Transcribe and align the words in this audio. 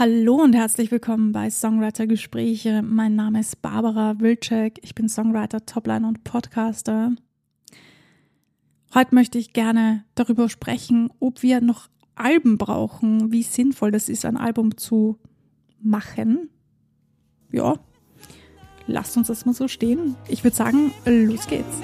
Hallo 0.00 0.36
und 0.36 0.54
herzlich 0.54 0.92
willkommen 0.92 1.32
bei 1.32 1.50
Songwriter 1.50 2.06
Gespräche. 2.06 2.82
Mein 2.82 3.16
Name 3.16 3.40
ist 3.40 3.60
Barbara 3.62 4.20
Wilczek. 4.20 4.78
Ich 4.82 4.94
bin 4.94 5.08
Songwriter, 5.08 5.66
Topline 5.66 6.06
und 6.06 6.22
Podcaster. 6.22 7.16
Heute 8.94 9.12
möchte 9.12 9.38
ich 9.38 9.52
gerne 9.52 10.04
darüber 10.14 10.48
sprechen, 10.48 11.12
ob 11.18 11.42
wir 11.42 11.60
noch 11.60 11.88
Alben 12.14 12.58
brauchen, 12.58 13.32
wie 13.32 13.42
sinnvoll 13.42 13.90
das 13.90 14.08
ist, 14.08 14.24
ein 14.24 14.36
Album 14.36 14.76
zu 14.76 15.18
machen. 15.82 16.48
Ja, 17.50 17.74
lasst 18.86 19.16
uns 19.16 19.26
das 19.26 19.46
mal 19.46 19.52
so 19.52 19.66
stehen. 19.66 20.14
Ich 20.28 20.44
würde 20.44 20.56
sagen, 20.56 20.92
los 21.06 21.48
geht's. 21.48 21.80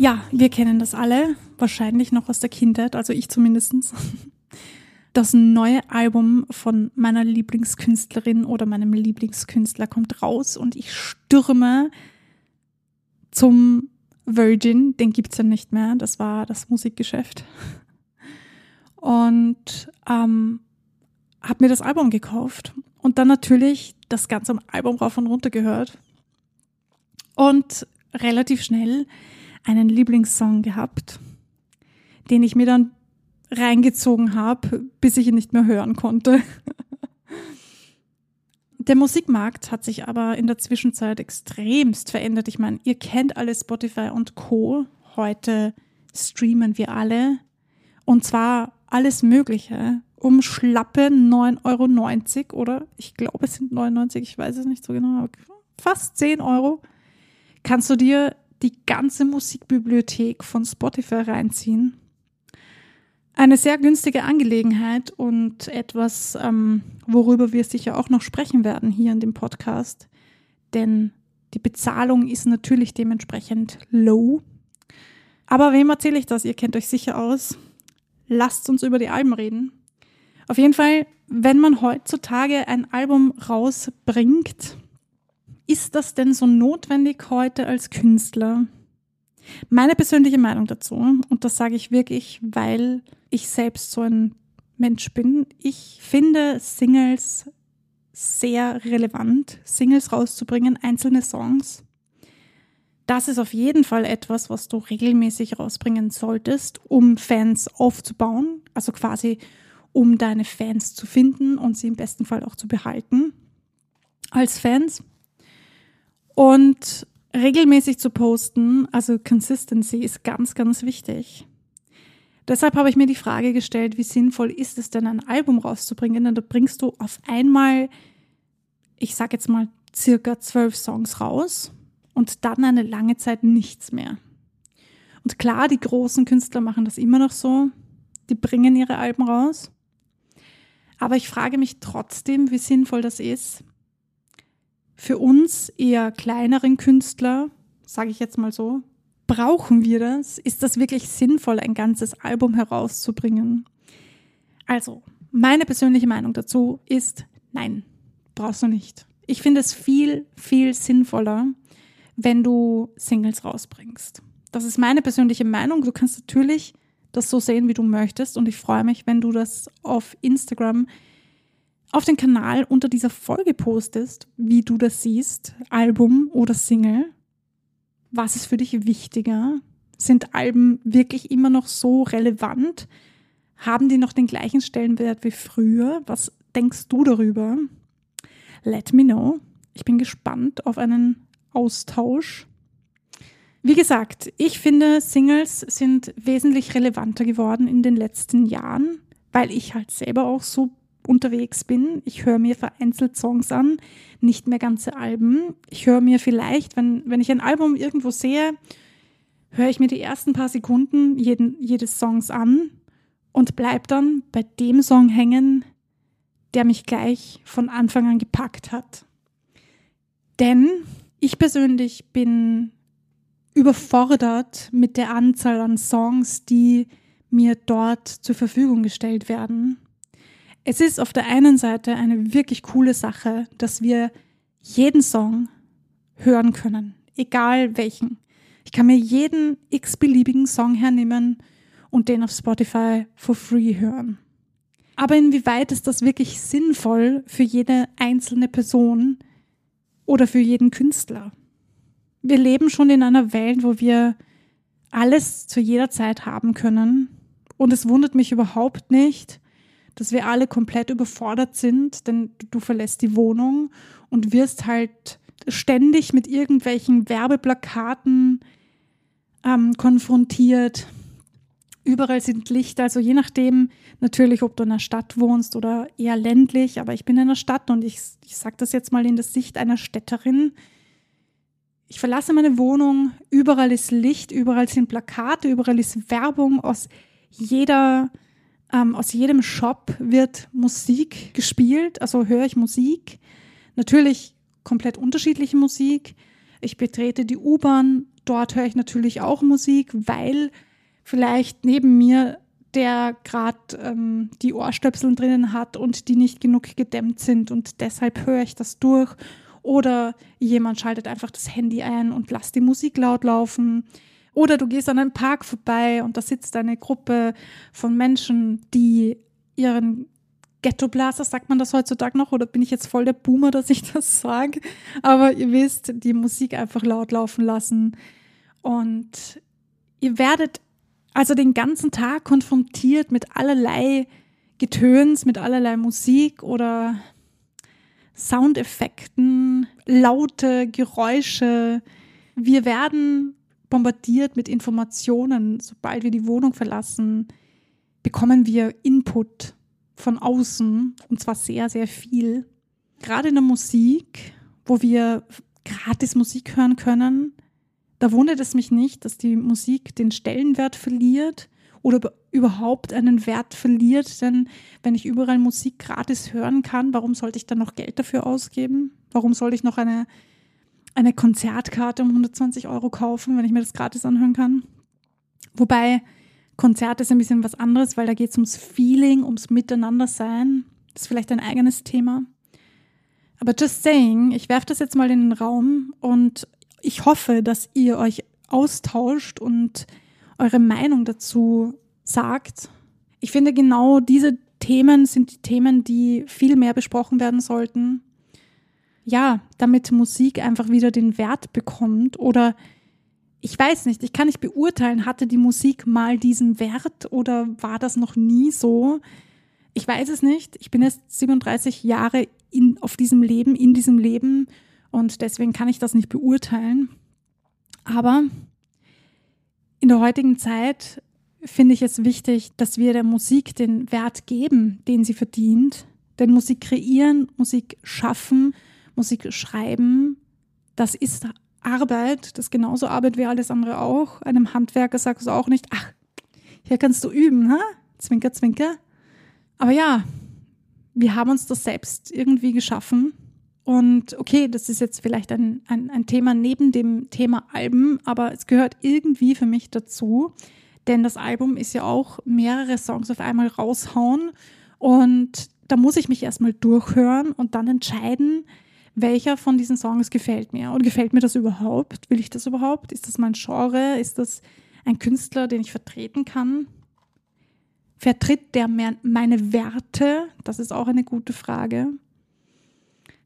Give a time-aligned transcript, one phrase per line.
[0.00, 3.92] Ja, wir kennen das alle, wahrscheinlich noch aus der Kindheit, also ich zumindestens.
[5.12, 11.90] Das neue Album von meiner Lieblingskünstlerin oder meinem Lieblingskünstler kommt raus und ich stürme
[13.32, 13.90] zum
[14.24, 17.44] Virgin, den gibt's ja nicht mehr, das war das Musikgeschäft.
[18.94, 20.60] Und ähm,
[21.42, 25.98] habe mir das Album gekauft und dann natürlich das ganze Album rauf und runter gehört.
[27.34, 29.06] Und relativ schnell
[29.64, 31.20] einen Lieblingssong gehabt,
[32.30, 32.92] den ich mir dann
[33.50, 36.40] reingezogen habe, bis ich ihn nicht mehr hören konnte.
[38.78, 42.48] Der Musikmarkt hat sich aber in der Zwischenzeit extremst verändert.
[42.48, 44.86] Ich meine, ihr kennt alle Spotify und Co.
[45.16, 45.74] Heute
[46.14, 47.38] streamen wir alle.
[48.06, 54.36] Und zwar alles Mögliche um schlappe 9,90 Euro oder ich glaube es sind 99, ich
[54.36, 55.30] weiß es nicht so genau, aber
[55.80, 56.82] fast 10 Euro
[57.62, 61.96] kannst du dir die ganze Musikbibliothek von Spotify reinziehen.
[63.34, 69.12] Eine sehr günstige Angelegenheit und etwas, ähm, worüber wir sicher auch noch sprechen werden hier
[69.12, 70.08] in dem Podcast.
[70.74, 71.12] Denn
[71.54, 74.42] die Bezahlung ist natürlich dementsprechend low.
[75.46, 76.44] Aber wem erzähle ich das?
[76.44, 77.56] Ihr kennt euch sicher aus.
[78.28, 79.72] Lasst uns über die Alben reden.
[80.46, 84.76] Auf jeden Fall, wenn man heutzutage ein Album rausbringt,
[85.70, 88.66] ist das denn so notwendig heute als Künstler?
[89.68, 94.34] Meine persönliche Meinung dazu, und das sage ich wirklich, weil ich selbst so ein
[94.78, 97.50] Mensch bin, ich finde Singles
[98.12, 101.84] sehr relevant, Singles rauszubringen, einzelne Songs.
[103.06, 108.90] Das ist auf jeden Fall etwas, was du regelmäßig rausbringen solltest, um Fans aufzubauen, also
[108.90, 109.38] quasi
[109.92, 113.32] um deine Fans zu finden und sie im besten Fall auch zu behalten
[114.30, 115.02] als Fans.
[116.40, 117.06] Und
[117.36, 121.46] regelmäßig zu posten, also Consistency ist ganz, ganz wichtig.
[122.48, 126.24] Deshalb habe ich mir die Frage gestellt, wie sinnvoll ist es denn, ein Album rauszubringen?
[126.24, 127.90] Denn da bringst du auf einmal,
[128.96, 131.74] ich sage jetzt mal, circa zwölf Songs raus
[132.14, 134.16] und dann eine lange Zeit nichts mehr.
[135.22, 137.68] Und klar, die großen Künstler machen das immer noch so.
[138.30, 139.72] Die bringen ihre Alben raus.
[140.98, 143.62] Aber ich frage mich trotzdem, wie sinnvoll das ist,
[145.00, 147.48] für uns eher kleineren Künstler,
[147.86, 148.82] sage ich jetzt mal so,
[149.26, 150.36] brauchen wir das?
[150.36, 153.64] Ist das wirklich sinnvoll, ein ganzes Album herauszubringen?
[154.66, 157.82] Also, meine persönliche Meinung dazu ist, nein,
[158.34, 159.06] brauchst du nicht.
[159.26, 161.46] Ich finde es viel, viel sinnvoller,
[162.16, 164.20] wenn du Singles rausbringst.
[164.52, 165.80] Das ist meine persönliche Meinung.
[165.80, 166.74] Du kannst natürlich
[167.12, 168.36] das so sehen, wie du möchtest.
[168.36, 170.88] Und ich freue mich, wenn du das auf Instagram
[171.92, 177.06] auf den Kanal unter dieser Folge postest, wie du das siehst, Album oder Single.
[178.10, 179.60] Was ist für dich wichtiger?
[179.98, 182.88] Sind Alben wirklich immer noch so relevant?
[183.56, 186.02] Haben die noch den gleichen Stellenwert wie früher?
[186.06, 187.58] Was denkst du darüber?
[188.64, 189.40] Let me know.
[189.74, 192.46] Ich bin gespannt auf einen Austausch.
[193.62, 199.00] Wie gesagt, ich finde, Singles sind wesentlich relevanter geworden in den letzten Jahren,
[199.32, 200.70] weil ich halt selber auch so
[201.06, 202.02] unterwegs bin.
[202.04, 203.78] Ich höre mir vereinzelt Songs an,
[204.20, 205.54] nicht mehr ganze Alben.
[205.68, 208.52] Ich höre mir vielleicht, wenn, wenn ich ein Album irgendwo sehe,
[209.50, 212.70] höre ich mir die ersten paar Sekunden jeden, jedes Songs an
[213.32, 215.64] und bleib dann bei dem Song hängen,
[216.54, 219.04] der mich gleich von Anfang an gepackt hat.
[220.38, 220.68] Denn
[221.20, 222.72] ich persönlich bin
[223.54, 226.88] überfordert mit der Anzahl an Songs, die
[227.30, 229.78] mir dort zur Verfügung gestellt werden.
[230.64, 234.10] Es ist auf der einen Seite eine wirklich coole Sache, dass wir
[234.60, 235.48] jeden Song
[236.16, 238.18] hören können, egal welchen.
[238.64, 241.38] Ich kann mir jeden x-beliebigen Song hernehmen
[241.88, 244.18] und den auf Spotify for free hören.
[244.96, 249.18] Aber inwieweit ist das wirklich sinnvoll für jede einzelne Person
[250.04, 251.32] oder für jeden Künstler?
[252.20, 254.14] Wir leben schon in einer Welt, wo wir
[254.90, 257.08] alles zu jeder Zeit haben können.
[257.56, 259.40] Und es wundert mich überhaupt nicht,
[259.94, 263.70] dass wir alle komplett überfordert sind, denn du verlässt die Wohnung
[264.08, 268.40] und wirst halt ständig mit irgendwelchen Werbeplakaten
[269.44, 270.86] ähm, konfrontiert.
[271.84, 273.70] Überall sind Lichter, also je nachdem
[274.00, 277.36] natürlich, ob du in einer Stadt wohnst oder eher ländlich, aber ich bin in einer
[277.36, 280.52] Stadt und ich, ich sage das jetzt mal in der Sicht einer Städterin.
[281.88, 286.88] Ich verlasse meine Wohnung, überall ist Licht, überall sind Plakate, überall ist Werbung aus
[287.30, 288.10] jeder,
[288.72, 293.18] ähm, aus jedem Shop wird Musik gespielt, also höre ich Musik.
[293.76, 294.34] Natürlich
[294.64, 296.14] komplett unterschiedliche Musik.
[296.60, 300.50] Ich betrete die U-Bahn, dort höre ich natürlich auch Musik, weil
[301.04, 302.38] vielleicht neben mir
[302.74, 308.26] der gerade ähm, die Ohrstöpsel drinnen hat und die nicht genug gedämmt sind und deshalb
[308.26, 309.12] höre ich das durch.
[309.62, 313.84] Oder jemand schaltet einfach das Handy ein und lässt die Musik laut laufen.
[314.34, 317.34] Oder du gehst an einem Park vorbei und da sitzt eine Gruppe
[317.72, 319.16] von Menschen, die
[319.56, 320.06] ihren
[320.62, 322.32] Ghetto-Blaster, sagt man das heutzutage noch?
[322.32, 324.60] Oder bin ich jetzt voll der Boomer, dass ich das sage?
[325.02, 327.96] Aber ihr wisst, die Musik einfach laut laufen lassen.
[328.62, 329.40] Und
[330.00, 330.60] ihr werdet
[331.14, 334.06] also den ganzen Tag konfrontiert mit allerlei
[334.58, 336.96] Getöns, mit allerlei Musik oder
[338.14, 341.82] Soundeffekten, laute Geräusche.
[342.36, 343.34] Wir werden
[343.70, 345.60] bombardiert mit Informationen.
[345.60, 347.28] Sobald wir die Wohnung verlassen,
[348.02, 349.54] bekommen wir Input
[349.96, 352.46] von außen und zwar sehr, sehr viel.
[353.00, 354.34] Gerade in der Musik,
[354.64, 355.22] wo wir
[355.64, 357.32] gratis Musik hören können,
[357.98, 361.48] da wundert es mich nicht, dass die Musik den Stellenwert verliert
[361.82, 364.20] oder überhaupt einen Wert verliert.
[364.22, 364.48] Denn
[364.82, 368.92] wenn ich überall Musik gratis hören kann, warum sollte ich dann noch Geld dafür ausgeben?
[369.12, 370.06] Warum sollte ich noch eine,
[371.00, 374.64] eine Konzertkarte um 120 Euro kaufen, wenn ich mir das gratis anhören kann?
[375.54, 376.02] Wobei
[376.56, 380.64] Konzert ist ein bisschen was anderes, weil da geht es ums Feeling, ums Miteinandersein.
[380.92, 382.22] Das ist vielleicht ein eigenes Thema.
[383.40, 386.46] Aber just saying, ich werfe das jetzt mal in den Raum und
[386.82, 389.86] ich hoffe, dass ihr euch austauscht und
[390.38, 391.74] eure Meinung dazu
[392.04, 392.68] sagt.
[393.20, 398.02] Ich finde, genau diese Themen sind die Themen, die viel mehr besprochen werden sollten.
[399.04, 402.54] Ja, damit Musik einfach wieder den Wert bekommt oder
[403.40, 407.78] ich weiß nicht, ich kann nicht beurteilen, hatte die Musik mal diesen Wert oder war
[407.78, 409.00] das noch nie so?
[409.72, 410.56] Ich weiß es nicht.
[410.60, 414.46] Ich bin jetzt 37 Jahre in, auf diesem Leben, in diesem Leben
[414.90, 416.90] und deswegen kann ich das nicht beurteilen.
[417.84, 418.24] Aber
[419.80, 421.02] in der heutigen Zeit
[421.42, 425.86] finde ich es wichtig, dass wir der Musik den Wert geben, den sie verdient.
[426.18, 428.54] Denn Musik kreieren, Musik schaffen,
[429.00, 430.18] Musik schreiben,
[430.76, 431.26] das ist
[431.62, 434.20] Arbeit, das ist genauso Arbeit wie alles andere auch.
[434.20, 435.92] Einem Handwerker sagst du auch nicht, ach,
[436.62, 437.58] hier kannst du üben, ha?
[437.96, 438.76] Zwinker, zwinker.
[439.56, 440.04] Aber ja,
[440.92, 443.14] wir haben uns das selbst irgendwie geschaffen
[443.64, 448.34] und okay, das ist jetzt vielleicht ein, ein, ein Thema neben dem Thema Alben, aber
[448.34, 450.34] es gehört irgendwie für mich dazu,
[450.88, 454.32] denn das Album ist ja auch mehrere Songs auf einmal raushauen
[454.76, 458.44] und da muss ich mich erstmal durchhören und dann entscheiden,
[459.02, 460.72] welcher von diesen Songs gefällt mir.
[460.72, 462.10] Und gefällt mir das überhaupt?
[462.10, 462.92] Will ich das überhaupt?
[462.92, 463.98] Ist das mein Genre?
[463.98, 464.42] Ist das
[464.84, 466.66] ein Künstler, den ich vertreten kann?
[467.98, 470.28] Vertritt der meine Werte?
[470.44, 471.88] Das ist auch eine gute Frage.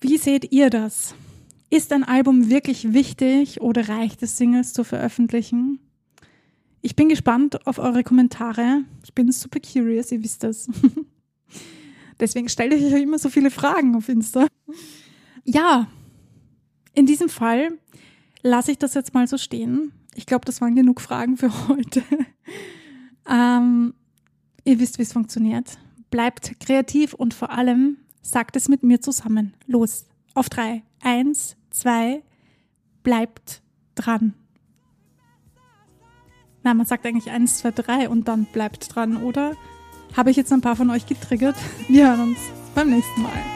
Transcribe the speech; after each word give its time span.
Wie 0.00 0.18
seht 0.18 0.52
ihr 0.52 0.68
das? 0.68 1.14
Ist 1.70 1.92
ein 1.92 2.04
Album 2.04 2.50
wirklich 2.50 2.92
wichtig 2.92 3.60
oder 3.60 3.88
reicht 3.88 4.22
es, 4.22 4.36
Singles 4.36 4.72
zu 4.72 4.84
veröffentlichen? 4.84 5.78
Ich 6.82 6.96
bin 6.96 7.08
gespannt 7.08 7.66
auf 7.66 7.78
eure 7.78 8.02
Kommentare. 8.02 8.84
Ich 9.02 9.14
bin 9.14 9.32
super 9.32 9.60
curious, 9.60 10.12
ihr 10.12 10.22
wisst 10.22 10.42
das. 10.42 10.68
Deswegen 12.20 12.48
stelle 12.48 12.76
ich 12.76 12.92
euch 12.92 13.02
immer 13.02 13.18
so 13.18 13.28
viele 13.28 13.50
Fragen 13.50 13.96
auf 13.96 14.08
Insta. 14.08 14.46
Ja, 15.44 15.88
in 16.94 17.06
diesem 17.06 17.28
Fall 17.28 17.78
lasse 18.42 18.72
ich 18.72 18.78
das 18.78 18.94
jetzt 18.94 19.14
mal 19.14 19.26
so 19.26 19.38
stehen. 19.38 19.92
Ich 20.14 20.26
glaube, 20.26 20.44
das 20.44 20.60
waren 20.60 20.74
genug 20.74 21.00
Fragen 21.00 21.36
für 21.36 21.68
heute. 21.68 22.02
ähm, 23.28 23.94
ihr 24.64 24.78
wisst, 24.78 24.98
wie 24.98 25.02
es 25.02 25.12
funktioniert. 25.12 25.78
Bleibt 26.10 26.58
kreativ 26.60 27.14
und 27.14 27.34
vor 27.34 27.50
allem 27.50 27.98
Sagt 28.24 28.56
es 28.56 28.68
mit 28.70 28.82
mir 28.82 29.02
zusammen. 29.02 29.54
Los. 29.66 30.06
Auf 30.32 30.48
drei. 30.48 30.82
Eins, 31.02 31.56
zwei. 31.70 32.22
Bleibt 33.02 33.62
dran. 33.94 34.32
Na, 36.62 36.72
man 36.72 36.86
sagt 36.86 37.04
eigentlich 37.04 37.30
eins, 37.30 37.58
zwei, 37.58 37.70
drei 37.70 38.08
und 38.08 38.26
dann 38.26 38.46
bleibt 38.46 38.94
dran, 38.94 39.22
oder? 39.22 39.52
Habe 40.16 40.30
ich 40.30 40.38
jetzt 40.38 40.52
ein 40.52 40.62
paar 40.62 40.76
von 40.76 40.88
euch 40.88 41.04
getriggert? 41.04 41.56
Wir 41.88 42.08
hören 42.08 42.30
uns 42.30 42.38
beim 42.74 42.88
nächsten 42.88 43.22
Mal. 43.22 43.53